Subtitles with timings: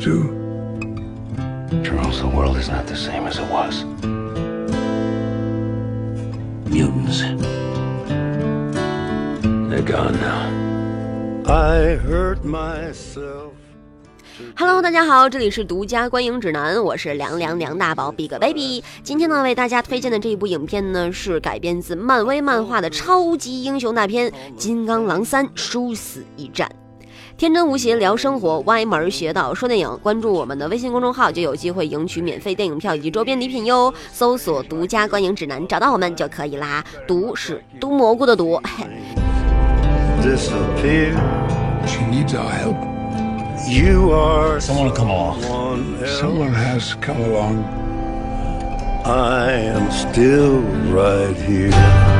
[0.00, 0.24] do?
[1.84, 3.84] Charles, the world is not the same as it was.
[6.70, 7.22] Mutants.
[9.68, 10.48] They're gone now.
[11.46, 13.52] I hurt myself.
[14.56, 18.82] Hello，大家好，这里是独家观影指南，我是凉凉梁大宝 Big Baby。
[19.02, 26.66] 今天呢，为大家推荐的这一部影片呢，是改编自漫威漫画的超级英雄大片《金刚狼三：殊死一战》。
[27.36, 29.98] 天真无邪聊生活，歪门邪道说电影。
[30.02, 33.92] 关注我们的微信公众号，就有机会赢取免费电影票以及周边礼品哟。
[34.12, 36.84] 搜索“独家观影指南”，找到我们就可以啦。
[37.06, 38.60] 毒是毒蘑菇的毒。
[40.22, 41.14] Disappear.
[41.86, 42.76] She needs our help.
[43.66, 46.04] You are Someone will come along.
[46.04, 47.64] Someone has come along.
[49.04, 50.60] I am still
[50.92, 52.19] right here.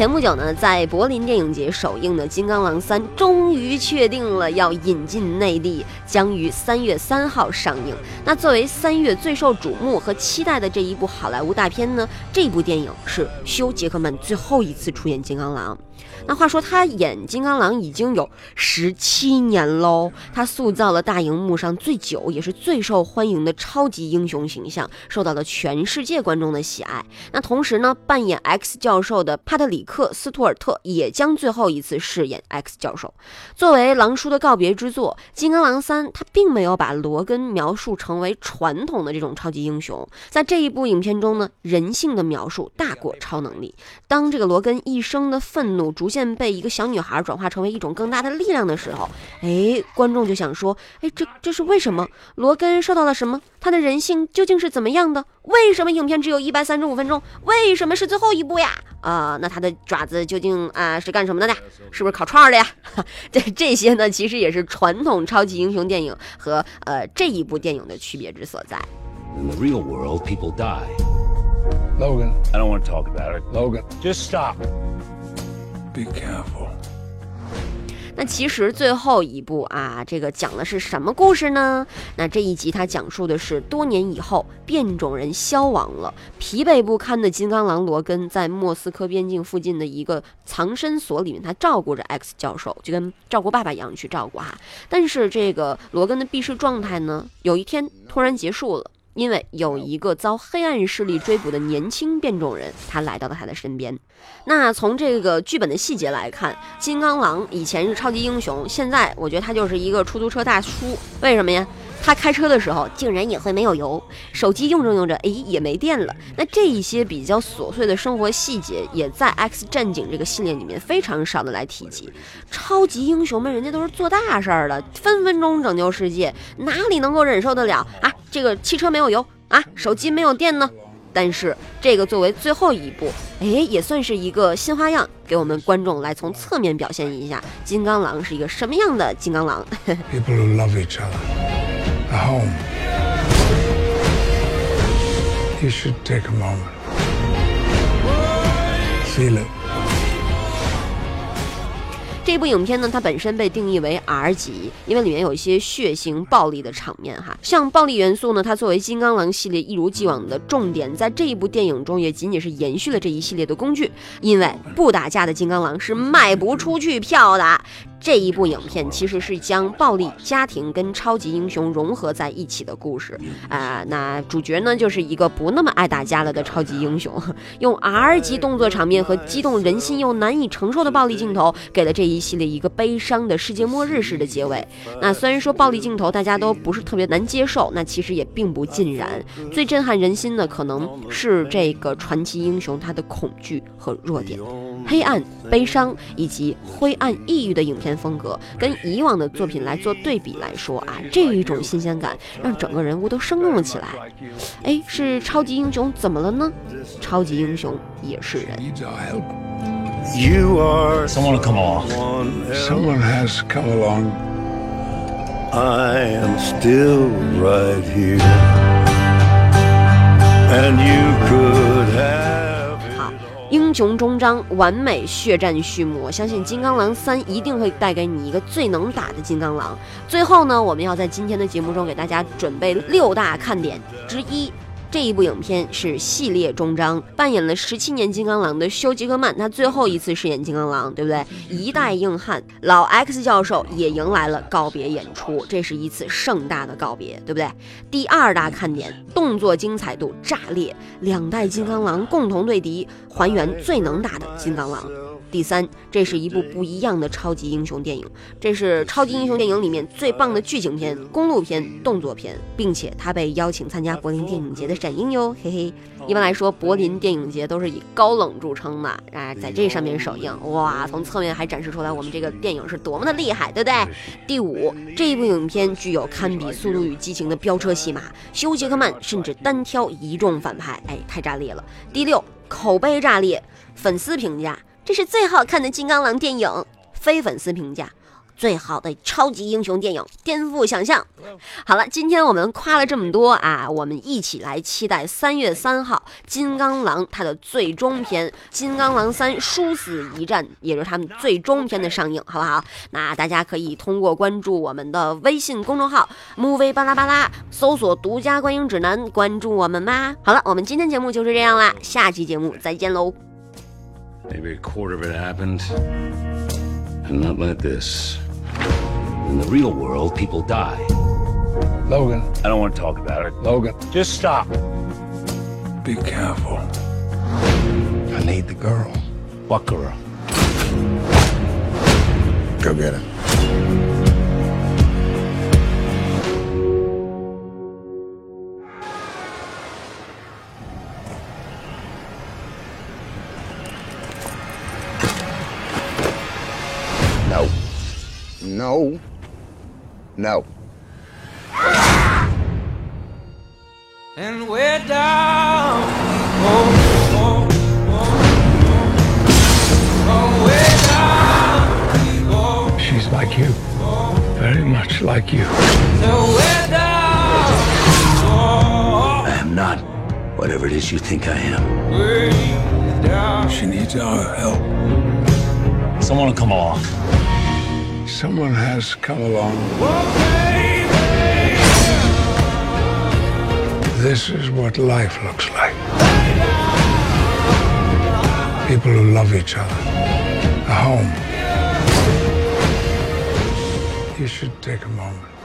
[0.00, 7.94] 前不久呢，在柏林电影节首映的《金刚狼三》终于确定了要引进内地，将于三月三号上映。
[8.24, 15.76] 那作为三月最受瞩目和期待的这一部好莱坞大片呢，这部电影是休·杰克曼最后一次出演金刚狼。
[16.26, 27.04] 那话说他演金刚狼已经有十七年喽，他塑造了大荧幕上最久也是最受欢迎的超级英雄形象，受到了全世界观众的喜爱。
[27.32, 33.12] 那同时呢，扮演 X 教授的帕特里· 克斯图尔特也将最后一次饰演 X 教授。
[33.56, 43.74] 作为狼叔的告别之作，《金刚狼三》他并没有把罗根描述成为传统的这种超级英雄，在这一部影片中呢，人性的描述大过超能力。
[44.06, 49.08] 当这个罗根一生的愤怒逐渐被一个小女孩转化成为一种更大的力量的时候，
[49.42, 52.06] 哎，观众就想说，哎，这这是为什么？
[52.36, 53.40] 罗根受到了什么？
[53.58, 55.24] 他的人性究竟是怎么样的？
[55.42, 57.20] 为什么影片只有一百三十五分钟？
[57.44, 58.70] 为什么是最后一部呀？
[59.00, 61.54] 啊、那他的爪子究竟啊、是干什么的呢？
[61.90, 62.66] 是不是烤串儿的呀？
[63.32, 68.78] 这这些呢，其实也是传统超级英雄电影和呃这一部电影的区别之所在。
[69.38, 70.86] In the real world, people die.
[71.98, 73.42] Logan, I don't want to talk about it.
[73.52, 74.56] Logan, Just stop.
[75.94, 76.68] be careful.
[78.20, 81.86] 那其实最后一部啊，这个讲的是什么故事呢？
[82.16, 94.54] 那这一集它讲述的是多年以后，变种人消亡了，疲惫不堪的金刚狼罗根在莫斯科边境附近的一个藏身所里面，他照顾着 X 教授，就跟照顾爸爸一样去照顾哈。
[94.90, 98.90] 但是这个罗根的避世状态呢，有一天突然结束了。
[99.20, 103.98] 因为有一个遭黑暗势力追捕的年轻变种人，他来到了他的身边。
[104.46, 110.96] 那从这个剧本的细节来看，金刚狼以前是超级英雄，现在我觉得他就是一个出租车大叔。
[111.20, 111.66] 为什么呀？
[112.02, 114.02] 他开车的时候竟然也会没有油，
[114.32, 116.16] 手机用着用着，哎，也没电了。
[116.36, 122.10] 那这一些比较琐碎的生活细节，也在《X 战警》这个系列里面非常少的来提及。
[122.50, 128.12] 超级英雄们，人家都是做大事儿的，分分钟拯救世界，哪里能够忍受得了啊？
[128.30, 130.68] 这个汽车没有油啊，手机没有电呢？
[131.12, 133.10] 但是这个作为最后一步，
[133.40, 139.66] 哎，也算是一个新花样，给我们观众来从侧面表现一下金刚狼是一个什么样的金刚狼。
[139.86, 141.49] People who love each other.
[142.26, 142.52] Home.
[145.62, 146.68] You should take a moment.
[149.14, 149.46] Feel it.
[152.22, 157.36] 这部影片呢，它本身被定义为 R 级，因为里面有一些血腥、暴力的场面哈。
[157.42, 163.90] 像暴力元素呢，它作为金刚狼系列一如既往的重点，在这一部电影中也仅仅是延续了这一系列的工具。
[164.20, 167.60] 因为不打架的金刚狼是卖不出去票的。
[168.00, 173.18] 这一部影片其实是将暴力、家庭跟超级英雄融合在一起的故事
[173.48, 177.12] 啊、那主角呢，就是一个不那么爱打架了的超级英雄，
[177.60, 184.66] 用 R 级动作场面和激动人心又难以承受的暴力镜头，给了这一系列一个悲伤的世界末日式的结尾。
[185.02, 189.22] 那虽然说暴力镜头大家都不是特别难接受，那其实也并不尽然。
[189.52, 194.40] 最震撼人心的可能是这个传奇英雄他的恐惧和弱点。
[194.86, 203.88] 黑暗、悲伤以及灰暗、抑郁的影片风格，跟以往的作品来做对比来说啊，这一种新鲜感让整个人物都生动了起来。
[204.62, 206.50] 哎，是超级英雄怎么了呢？
[207.00, 208.58] 超级英雄也是人。
[210.16, 211.88] You are Someone will come along.
[212.52, 214.10] Someone has come along.
[215.52, 218.18] I am still right here.
[220.52, 221.79] And you could
[223.50, 226.00] 英雄终章，完美血战序幕。
[226.00, 229.76] 我相信《金刚狼三》一定会带给你一个最能打的金刚狼。
[230.06, 234.52] 最后呢，我们要在今天的节目中给大家准备六大看点之一。
[234.92, 241.24] 这一部影片是系列终章，扮演了十七年金刚狼的休·杰克曼，他最后一次饰演金刚狼，对不对？
[241.48, 247.48] 一代硬汉老 X 教授也迎来了告别演出，这是一次盛大的告别，对不对？
[247.88, 254.88] 第二大看点，动作精彩度炸裂，两代金刚狼共同对敌，还原最能打的金刚狼。
[255.32, 258.04] 第三，这是一部不一样的超级英雄电影，
[258.40, 265.72] 这是超级英雄电影里面最棒的剧情片、公路片、动作片，并且它被邀请参加柏林电影节的展映哟，嘿嘿。
[266.08, 273.86] 一般来说，柏林电影节都是以高冷著称的，啊，在这上面首映，哇，从侧面还展示出来我们这个电影是多么的厉害，对不对？
[274.26, 278.02] 第五，这一部影片具有堪比《速度与激情》的飙车戏码，
[278.32, 281.62] 休·杰克曼甚至单挑一众反派，哎，太炸裂了。
[281.92, 283.42] 第六，口碑炸裂，
[283.76, 284.58] 粉丝评价。
[284.84, 287.90] 这是最好看的金刚狼电影，非粉丝评价
[288.40, 291.06] 最好的超级英雄电影，颠覆想象。
[291.66, 302.64] 好了，今天我们夸了这么多啊，我们一起来期待三月三号金刚狼它的最终篇《金刚狼三：殊死一战》，也就是他们最终篇的上映，好不好？
[302.92, 306.08] 那大家可以通过关注我们的微信公众号
[306.38, 310.16] “movie 巴拉巴拉”，搜索“独家观影指南”，关注我们吧。
[310.22, 313.12] 好了，我们今天节目就是这样啦，下期节目再见喽。
[314.30, 315.60] Maybe a quarter of it happened.
[317.04, 318.16] And not like this.
[319.30, 320.84] In the real world, people die.
[321.86, 323.32] Logan, I don't want to talk about it.
[323.34, 324.48] Logan, Just stop.
[325.84, 326.58] be careful.
[326.58, 328.90] I need the girl.
[329.46, 329.96] What girl?
[332.60, 333.00] Go get her.
[347.30, 347.48] No.
[348.42, 349.00] No.
[350.20, 350.44] No.
[354.18, 355.82] And we're down.
[356.44, 356.66] Oh,
[362.28, 362.78] down.
[362.78, 363.46] She's like you.
[364.38, 365.44] Very much like you.
[365.44, 367.46] so we're down.
[369.24, 369.78] I am not
[370.36, 371.90] whatever it is you think I am.
[371.92, 372.30] we're.
[373.48, 374.60] She needs our help.
[376.02, 377.19] Someone will come along.
[378.10, 379.56] Someone has come along.
[384.02, 385.74] This is what life looks like.
[388.68, 389.74] People who love each other.
[390.66, 391.10] A home.
[394.20, 395.39] You should take a moment.